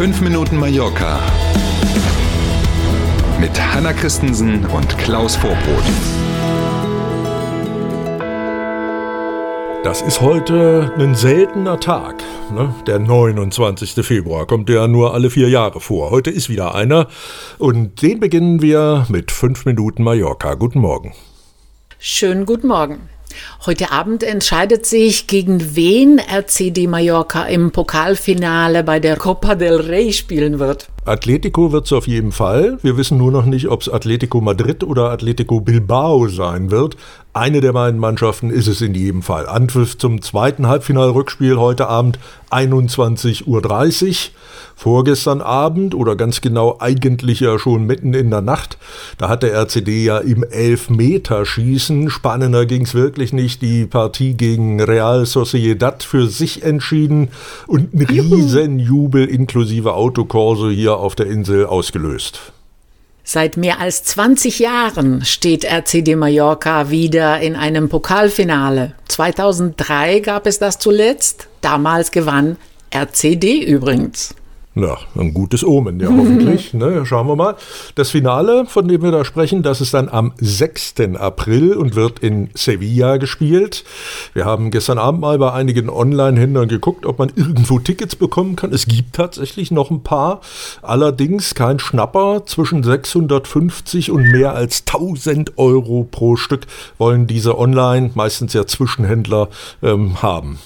5 0.00 0.22
Minuten 0.22 0.56
Mallorca 0.56 1.20
mit 3.38 3.50
Hanna 3.60 3.92
Christensen 3.92 4.64
und 4.64 4.96
Klaus 4.96 5.36
Vorbrot. 5.36 5.84
Das 9.84 10.00
ist 10.00 10.22
heute 10.22 10.90
ein 10.98 11.14
seltener 11.14 11.78
Tag. 11.78 12.22
Ne? 12.50 12.74
Der 12.86 12.98
29. 12.98 13.92
Februar 14.02 14.46
kommt 14.46 14.70
ja 14.70 14.88
nur 14.88 15.12
alle 15.12 15.28
vier 15.28 15.50
Jahre 15.50 15.80
vor. 15.80 16.10
Heute 16.10 16.30
ist 16.30 16.48
wieder 16.48 16.74
einer 16.74 17.06
und 17.58 18.00
den 18.00 18.20
beginnen 18.20 18.62
wir 18.62 19.04
mit 19.10 19.30
5 19.30 19.66
Minuten 19.66 20.02
Mallorca. 20.02 20.54
Guten 20.54 20.78
Morgen. 20.78 21.12
Schönen 21.98 22.46
guten 22.46 22.68
Morgen. 22.68 23.00
Heute 23.66 23.92
Abend 23.92 24.22
entscheidet 24.22 24.86
sich, 24.86 25.26
gegen 25.26 25.76
wen 25.76 26.18
RCD 26.18 26.86
Mallorca 26.86 27.44
im 27.44 27.70
Pokalfinale 27.70 28.84
bei 28.84 29.00
der 29.00 29.16
Copa 29.16 29.54
del 29.54 29.76
Rey 29.76 30.12
spielen 30.12 30.58
wird. 30.58 30.88
Atletico 31.04 31.72
wird 31.72 31.86
es 31.86 31.92
auf 31.92 32.06
jeden 32.06 32.30
Fall. 32.30 32.78
Wir 32.82 32.96
wissen 32.96 33.16
nur 33.16 33.32
noch 33.32 33.46
nicht, 33.46 33.68
ob 33.68 33.80
es 33.80 33.88
Atletico 33.88 34.40
Madrid 34.40 34.84
oder 34.84 35.10
Atletico 35.10 35.60
Bilbao 35.60 36.28
sein 36.28 36.70
wird. 36.70 36.96
Eine 37.32 37.60
der 37.60 37.72
beiden 37.72 37.98
Mannschaften 37.98 38.50
ist 38.50 38.66
es 38.66 38.80
in 38.80 38.94
jedem 38.94 39.22
Fall. 39.22 39.46
Anpfiff 39.46 39.96
zum 39.96 40.20
zweiten 40.20 40.66
Halbfinalrückspiel 40.66 41.56
heute 41.56 41.88
Abend 41.88 42.18
21.30 42.50 43.46
Uhr. 43.46 44.14
Vorgestern 44.76 45.40
Abend 45.40 45.94
oder 45.94 46.16
ganz 46.16 46.40
genau 46.40 46.76
eigentlich 46.80 47.40
ja 47.40 47.58
schon 47.58 47.86
mitten 47.86 48.12
in 48.14 48.30
der 48.30 48.40
Nacht, 48.40 48.78
da 49.18 49.28
hat 49.28 49.42
der 49.42 49.52
RCD 49.54 50.04
ja 50.04 50.18
im 50.18 50.44
Elfmeterschießen, 50.44 52.10
spannender 52.10 52.66
ging 52.66 52.82
es 52.82 52.94
wirklich 52.94 53.32
nicht, 53.32 53.62
die 53.62 53.86
Partie 53.86 54.34
gegen 54.34 54.80
Real 54.80 55.26
Sociedad 55.26 56.02
für 56.02 56.28
sich 56.28 56.62
entschieden 56.62 57.28
und 57.66 57.94
ein 57.94 58.02
Riesenjubel 58.02 59.26
inklusive 59.26 59.94
Autokorso 59.94 60.70
hier 60.70 60.96
auf 60.96 61.14
der 61.14 61.26
Insel 61.26 61.66
ausgelöst. 61.66 62.52
Seit 63.22 63.56
mehr 63.56 63.78
als 63.78 64.02
20 64.02 64.58
Jahren 64.58 65.24
steht 65.24 65.64
RCD 65.64 66.16
Mallorca 66.16 66.90
wieder 66.90 67.40
in 67.40 67.54
einem 67.54 67.88
Pokalfinale. 67.88 68.94
2003 69.06 70.20
gab 70.20 70.46
es 70.46 70.58
das 70.58 70.78
zuletzt. 70.78 71.46
Damals 71.60 72.10
gewann 72.10 72.56
RCD 72.92 73.62
übrigens. 73.62 74.34
Ja, 74.76 74.98
ein 75.16 75.34
gutes 75.34 75.64
Omen, 75.64 75.98
ja, 75.98 76.06
hoffentlich. 76.08 76.72
ne, 76.74 77.04
schauen 77.04 77.26
wir 77.26 77.34
mal. 77.34 77.56
Das 77.96 78.10
Finale, 78.10 78.66
von 78.66 78.86
dem 78.86 79.02
wir 79.02 79.10
da 79.10 79.24
sprechen, 79.24 79.64
das 79.64 79.80
ist 79.80 79.94
dann 79.94 80.08
am 80.08 80.32
6. 80.38 80.94
April 81.18 81.72
und 81.72 81.96
wird 81.96 82.20
in 82.20 82.50
Sevilla 82.54 83.16
gespielt. 83.16 83.82
Wir 84.32 84.44
haben 84.44 84.70
gestern 84.70 84.98
Abend 84.98 85.22
mal 85.22 85.38
bei 85.38 85.52
einigen 85.52 85.90
Online-Händlern 85.90 86.68
geguckt, 86.68 87.04
ob 87.04 87.18
man 87.18 87.32
irgendwo 87.34 87.80
Tickets 87.80 88.14
bekommen 88.14 88.54
kann. 88.54 88.72
Es 88.72 88.86
gibt 88.86 89.16
tatsächlich 89.16 89.72
noch 89.72 89.90
ein 89.90 90.04
paar. 90.04 90.40
Allerdings 90.82 91.56
kein 91.56 91.80
Schnapper. 91.80 92.46
Zwischen 92.46 92.84
650 92.84 94.12
und 94.12 94.22
mehr 94.30 94.54
als 94.54 94.84
1000 94.86 95.58
Euro 95.58 96.06
pro 96.08 96.36
Stück 96.36 96.68
wollen 96.96 97.26
diese 97.26 97.58
Online, 97.58 98.12
meistens 98.14 98.52
ja 98.52 98.68
Zwischenhändler, 98.68 99.48
ähm, 99.82 100.22
haben. 100.22 100.60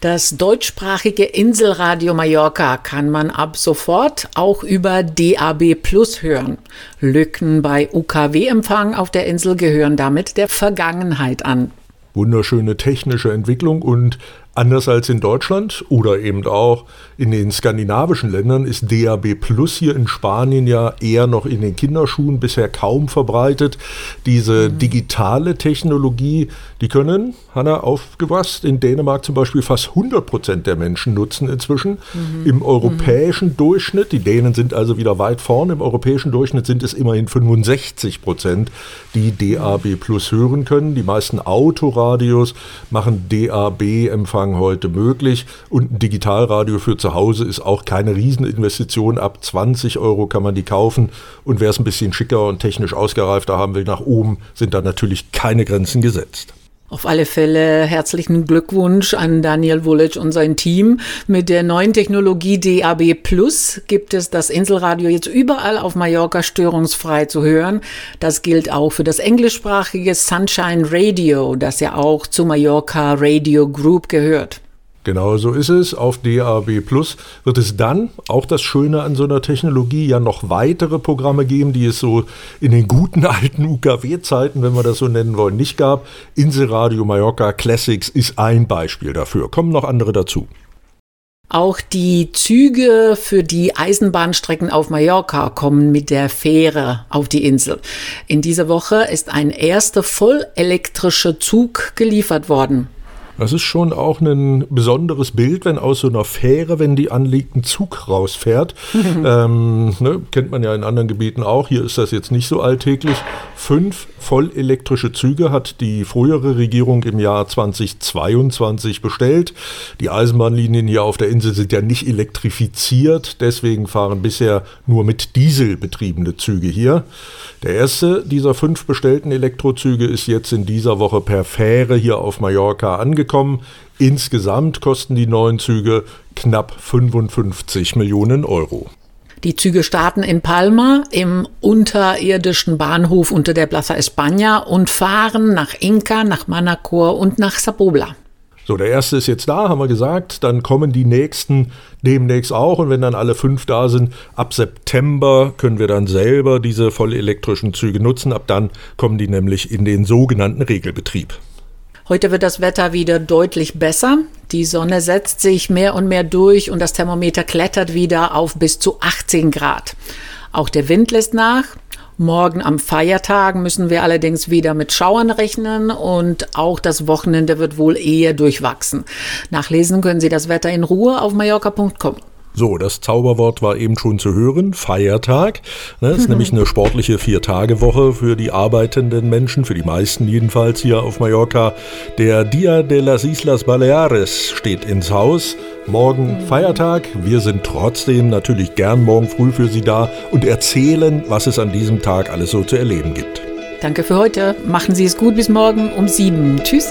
Das 0.00 0.36
deutschsprachige 0.36 1.24
Inselradio 1.24 2.12
Mallorca 2.12 2.76
kann 2.76 3.08
man 3.08 3.30
ab 3.30 3.56
sofort 3.56 4.28
auch 4.34 4.62
über 4.62 5.02
DAB 5.02 5.74
Plus 5.74 6.22
hören. 6.22 6.58
Lücken 7.00 7.62
bei 7.62 7.88
UKW-Empfang 7.90 8.94
auf 8.94 9.10
der 9.10 9.26
Insel 9.26 9.56
gehören 9.56 9.96
damit 9.96 10.36
der 10.36 10.48
Vergangenheit 10.48 11.46
an. 11.46 11.70
Wunderschöne 12.12 12.76
technische 12.76 13.32
Entwicklung 13.32 13.80
und 13.80 14.18
Anders 14.56 14.88
als 14.88 15.10
in 15.10 15.20
Deutschland 15.20 15.84
oder 15.90 16.18
eben 16.18 16.46
auch 16.46 16.86
in 17.18 17.30
den 17.30 17.50
skandinavischen 17.50 18.30
Ländern 18.30 18.64
ist 18.64 18.90
DAB 18.90 19.34
Plus 19.34 19.76
hier 19.76 19.94
in 19.94 20.08
Spanien 20.08 20.66
ja 20.66 20.94
eher 20.98 21.26
noch 21.26 21.44
in 21.44 21.60
den 21.60 21.76
Kinderschuhen 21.76 22.40
bisher 22.40 22.70
kaum 22.70 23.08
verbreitet. 23.08 23.76
Diese 24.24 24.70
mhm. 24.70 24.78
digitale 24.78 25.56
Technologie, 25.56 26.48
die 26.80 26.88
können, 26.88 27.34
Hanna, 27.54 27.80
aufgewasst, 27.80 28.64
in 28.64 28.80
Dänemark 28.80 29.26
zum 29.26 29.34
Beispiel 29.34 29.60
fast 29.60 29.90
100 29.90 30.24
Prozent 30.24 30.66
der 30.66 30.76
Menschen 30.76 31.12
nutzen 31.12 31.50
inzwischen. 31.50 31.98
Mhm. 32.14 32.46
Im 32.46 32.62
europäischen 32.62 33.48
mhm. 33.48 33.56
Durchschnitt, 33.58 34.12
die 34.12 34.20
Dänen 34.20 34.54
sind 34.54 34.72
also 34.72 34.96
wieder 34.96 35.18
weit 35.18 35.42
vorne, 35.42 35.74
im 35.74 35.82
europäischen 35.82 36.32
Durchschnitt 36.32 36.64
sind 36.64 36.82
es 36.82 36.94
immerhin 36.94 37.28
65 37.28 38.22
Prozent, 38.22 38.70
die 39.14 39.36
DAB 39.36 39.96
Plus 40.00 40.32
hören 40.32 40.64
können. 40.64 40.94
Die 40.94 41.02
meisten 41.02 41.40
Autoradios 41.40 42.54
machen 42.90 43.26
DAB-Empfang 43.28 44.45
Empfang 44.46 44.60
heute 44.60 44.88
möglich. 44.88 45.46
Und 45.68 45.92
ein 45.92 45.98
Digitalradio 45.98 46.78
für 46.78 46.96
zu 46.96 47.14
Hause 47.14 47.44
ist 47.44 47.60
auch 47.60 47.84
keine 47.84 48.14
Rieseninvestition. 48.14 49.18
Ab 49.18 49.42
20 49.42 49.98
Euro 49.98 50.26
kann 50.26 50.42
man 50.42 50.54
die 50.54 50.62
kaufen. 50.62 51.10
Und 51.44 51.60
wer 51.60 51.70
es 51.70 51.78
ein 51.78 51.84
bisschen 51.84 52.12
schicker 52.12 52.46
und 52.46 52.60
technisch 52.60 52.94
ausgereifter 52.94 53.58
haben 53.58 53.74
will, 53.74 53.84
nach 53.84 54.00
oben 54.00 54.38
sind 54.54 54.74
da 54.74 54.82
natürlich 54.82 55.32
keine 55.32 55.64
Grenzen 55.64 56.02
gesetzt. 56.02 56.54
Auf 56.88 57.04
alle 57.04 57.26
Fälle 57.26 57.82
herzlichen 57.82 58.44
Glückwunsch 58.44 59.12
an 59.14 59.42
Daniel 59.42 59.84
Vulic 59.84 60.14
und 60.14 60.30
sein 60.30 60.54
Team. 60.54 61.00
Mit 61.26 61.48
der 61.48 61.64
neuen 61.64 61.92
Technologie 61.92 62.60
DAB 62.60 63.14
Plus 63.14 63.80
gibt 63.88 64.14
es 64.14 64.30
das 64.30 64.50
Inselradio 64.50 65.08
jetzt 65.08 65.26
überall 65.26 65.78
auf 65.78 65.96
Mallorca 65.96 66.44
störungsfrei 66.44 67.24
zu 67.24 67.42
hören. 67.42 67.80
Das 68.20 68.42
gilt 68.42 68.70
auch 68.70 68.90
für 68.90 69.02
das 69.02 69.18
englischsprachige 69.18 70.14
Sunshine 70.14 70.84
Radio, 70.88 71.56
das 71.56 71.80
ja 71.80 71.96
auch 71.96 72.28
zu 72.28 72.44
Mallorca 72.44 73.14
Radio 73.18 73.68
Group 73.68 74.08
gehört. 74.08 74.60
Genau 75.06 75.36
so 75.36 75.52
ist 75.52 75.68
es. 75.68 75.94
Auf 75.94 76.18
DAB 76.18 76.80
Plus 76.80 77.16
wird 77.44 77.58
es 77.58 77.76
dann, 77.76 78.10
auch 78.26 78.44
das 78.44 78.60
Schöne 78.60 79.02
an 79.02 79.14
so 79.14 79.22
einer 79.22 79.40
Technologie, 79.40 80.04
ja 80.04 80.18
noch 80.18 80.50
weitere 80.50 80.98
Programme 80.98 81.46
geben, 81.46 81.72
die 81.72 81.86
es 81.86 82.00
so 82.00 82.24
in 82.60 82.72
den 82.72 82.88
guten 82.88 83.24
alten 83.24 83.66
UKW-Zeiten, 83.66 84.62
wenn 84.62 84.74
wir 84.74 84.82
das 84.82 84.98
so 84.98 85.06
nennen 85.06 85.36
wollen, 85.36 85.56
nicht 85.56 85.76
gab. 85.76 86.08
Inselradio 86.34 87.04
Mallorca 87.04 87.52
Classics 87.52 88.08
ist 88.08 88.36
ein 88.36 88.66
Beispiel 88.66 89.12
dafür. 89.12 89.48
Kommen 89.48 89.70
noch 89.70 89.84
andere 89.84 90.12
dazu. 90.12 90.48
Auch 91.48 91.80
die 91.80 92.32
Züge 92.32 93.16
für 93.16 93.44
die 93.44 93.76
Eisenbahnstrecken 93.76 94.70
auf 94.70 94.90
Mallorca 94.90 95.50
kommen 95.50 95.92
mit 95.92 96.10
der 96.10 96.28
Fähre 96.28 97.06
auf 97.10 97.28
die 97.28 97.44
Insel. 97.44 97.78
In 98.26 98.42
dieser 98.42 98.66
Woche 98.66 99.04
ist 99.04 99.32
ein 99.32 99.50
erster 99.50 100.02
vollelektrischer 100.02 101.38
Zug 101.38 101.92
geliefert 101.94 102.48
worden. 102.48 102.88
Das 103.38 103.52
ist 103.52 103.62
schon 103.62 103.92
auch 103.92 104.20
ein 104.20 104.64
besonderes 104.70 105.30
Bild, 105.30 105.64
wenn 105.66 105.78
aus 105.78 106.00
so 106.00 106.08
einer 106.08 106.24
Fähre, 106.24 106.78
wenn 106.78 106.96
die 106.96 107.10
anliegt, 107.10 107.54
ein 107.54 107.64
Zug 107.64 108.08
rausfährt. 108.08 108.74
ähm, 109.24 109.94
ne, 110.00 110.22
kennt 110.30 110.50
man 110.50 110.62
ja 110.62 110.74
in 110.74 110.84
anderen 110.84 111.08
Gebieten 111.08 111.42
auch. 111.42 111.68
Hier 111.68 111.84
ist 111.84 111.98
das 111.98 112.12
jetzt 112.12 112.32
nicht 112.32 112.48
so 112.48 112.60
alltäglich. 112.60 113.16
Fünf 113.54 114.08
vollelektrische 114.18 115.12
Züge 115.12 115.52
hat 115.52 115.80
die 115.80 116.04
frühere 116.04 116.56
Regierung 116.56 117.02
im 117.04 117.18
Jahr 117.18 117.46
2022 117.46 119.02
bestellt. 119.02 119.52
Die 120.00 120.10
Eisenbahnlinien 120.10 120.88
hier 120.88 121.02
auf 121.02 121.16
der 121.16 121.28
Insel 121.28 121.54
sind 121.54 121.72
ja 121.72 121.82
nicht 121.82 122.08
elektrifiziert. 122.08 123.40
Deswegen 123.40 123.86
fahren 123.86 124.22
bisher 124.22 124.62
nur 124.86 125.04
mit 125.04 125.36
Diesel 125.36 125.76
betriebene 125.76 126.36
Züge 126.36 126.68
hier. 126.68 127.04
Der 127.62 127.74
erste 127.74 128.24
dieser 128.26 128.54
fünf 128.54 128.86
bestellten 128.86 129.30
Elektrozüge 129.30 130.06
ist 130.06 130.26
jetzt 130.26 130.52
in 130.52 130.64
dieser 130.64 130.98
Woche 130.98 131.20
per 131.20 131.44
Fähre 131.44 131.96
hier 131.96 132.18
auf 132.18 132.40
Mallorca 132.40 132.96
angekommen. 132.96 133.25
Insgesamt 133.98 134.80
kosten 134.80 135.14
die 135.14 135.26
neuen 135.26 135.58
Züge 135.58 136.04
knapp 136.34 136.72
55 136.78 137.96
Millionen 137.96 138.44
Euro. 138.44 138.86
Die 139.44 139.54
Züge 139.54 139.82
starten 139.82 140.22
in 140.22 140.40
Palma 140.40 141.04
im 141.10 141.46
unterirdischen 141.60 142.78
Bahnhof 142.78 143.30
unter 143.30 143.54
der 143.54 143.66
Plaza 143.66 143.94
España 143.94 144.62
und 144.62 144.90
fahren 144.90 145.54
nach 145.54 145.74
Inca, 145.78 146.24
nach 146.24 146.48
Manacor 146.48 147.18
und 147.18 147.38
nach 147.38 147.58
Sabobla. 147.58 148.16
So, 148.66 148.76
der 148.76 148.88
erste 148.88 149.18
ist 149.18 149.28
jetzt 149.28 149.48
da, 149.48 149.68
haben 149.68 149.78
wir 149.78 149.86
gesagt. 149.86 150.42
Dann 150.42 150.64
kommen 150.64 150.90
die 150.90 151.04
nächsten 151.04 151.70
demnächst 152.02 152.52
auch. 152.52 152.80
Und 152.80 152.90
wenn 152.90 153.00
dann 153.00 153.14
alle 153.14 153.36
fünf 153.36 153.64
da 153.64 153.88
sind, 153.88 154.12
ab 154.34 154.52
September 154.52 155.54
können 155.56 155.78
wir 155.78 155.86
dann 155.86 156.08
selber 156.08 156.58
diese 156.58 156.90
vollelektrischen 156.90 157.74
Züge 157.74 158.00
nutzen. 158.00 158.32
Ab 158.32 158.48
dann 158.48 158.70
kommen 158.96 159.18
die 159.18 159.28
nämlich 159.28 159.70
in 159.70 159.84
den 159.84 160.04
sogenannten 160.04 160.62
Regelbetrieb. 160.62 161.34
Heute 162.08 162.30
wird 162.30 162.44
das 162.44 162.60
Wetter 162.60 162.92
wieder 162.92 163.18
deutlich 163.18 163.80
besser. 163.80 164.18
Die 164.52 164.64
Sonne 164.64 165.00
setzt 165.00 165.40
sich 165.40 165.70
mehr 165.70 165.96
und 165.96 166.06
mehr 166.06 166.22
durch 166.22 166.70
und 166.70 166.78
das 166.78 166.92
Thermometer 166.92 167.42
klettert 167.42 167.94
wieder 167.94 168.36
auf 168.36 168.54
bis 168.54 168.78
zu 168.78 168.98
18 169.00 169.50
Grad. 169.50 169.96
Auch 170.52 170.68
der 170.68 170.88
Wind 170.88 171.10
lässt 171.10 171.34
nach. 171.34 171.64
Morgen 172.16 172.62
am 172.62 172.78
Feiertag 172.78 173.56
müssen 173.56 173.90
wir 173.90 174.04
allerdings 174.04 174.48
wieder 174.48 174.72
mit 174.72 174.92
Schauern 174.92 175.32
rechnen 175.32 175.90
und 175.90 176.56
auch 176.56 176.78
das 176.78 177.08
Wochenende 177.08 177.58
wird 177.58 177.76
wohl 177.76 177.96
eher 177.96 178.34
durchwachsen. 178.34 179.04
Nachlesen 179.50 180.00
können 180.00 180.20
Sie 180.20 180.28
das 180.28 180.48
Wetter 180.48 180.70
in 180.70 180.84
Ruhe 180.84 181.20
auf 181.20 181.32
mallorca.com. 181.32 182.16
So, 182.58 182.78
das 182.78 183.02
Zauberwort 183.02 183.60
war 183.60 183.76
eben 183.76 183.98
schon 183.98 184.18
zu 184.18 184.32
hören, 184.32 184.72
Feiertag. 184.72 185.60
Das 186.00 186.10
ne, 186.12 186.16
ist 186.16 186.28
nämlich 186.30 186.52
eine 186.52 186.64
sportliche 186.64 187.18
Vier-Tage-Woche 187.18 188.14
für 188.14 188.34
die 188.34 188.50
arbeitenden 188.50 189.28
Menschen, 189.28 189.66
für 189.66 189.74
die 189.74 189.82
meisten 189.82 190.26
jedenfalls 190.26 190.80
hier 190.80 191.02
auf 191.02 191.20
Mallorca. 191.20 191.74
Der 192.16 192.44
Dia 192.44 192.82
de 192.82 193.00
las 193.00 193.24
Islas 193.24 193.64
Baleares 193.64 194.52
steht 194.52 194.86
ins 194.86 195.10
Haus. 195.10 195.54
Morgen 195.86 196.40
Feiertag. 196.48 197.06
Wir 197.14 197.40
sind 197.40 197.62
trotzdem 197.62 198.30
natürlich 198.30 198.74
gern 198.74 199.04
morgen 199.04 199.28
früh 199.28 199.52
für 199.52 199.68
Sie 199.68 199.82
da 199.82 200.10
und 200.30 200.46
erzählen, 200.46 201.24
was 201.28 201.46
es 201.46 201.58
an 201.58 201.72
diesem 201.72 202.00
Tag 202.00 202.30
alles 202.30 202.52
so 202.52 202.64
zu 202.64 202.76
erleben 202.76 203.12
gibt. 203.12 203.42
Danke 203.82 204.02
für 204.02 204.16
heute. 204.16 204.56
Machen 204.66 204.94
Sie 204.94 205.04
es 205.04 205.18
gut 205.18 205.36
bis 205.36 205.50
morgen 205.50 205.92
um 205.92 206.08
sieben. 206.08 206.58
Tschüss. 206.64 206.90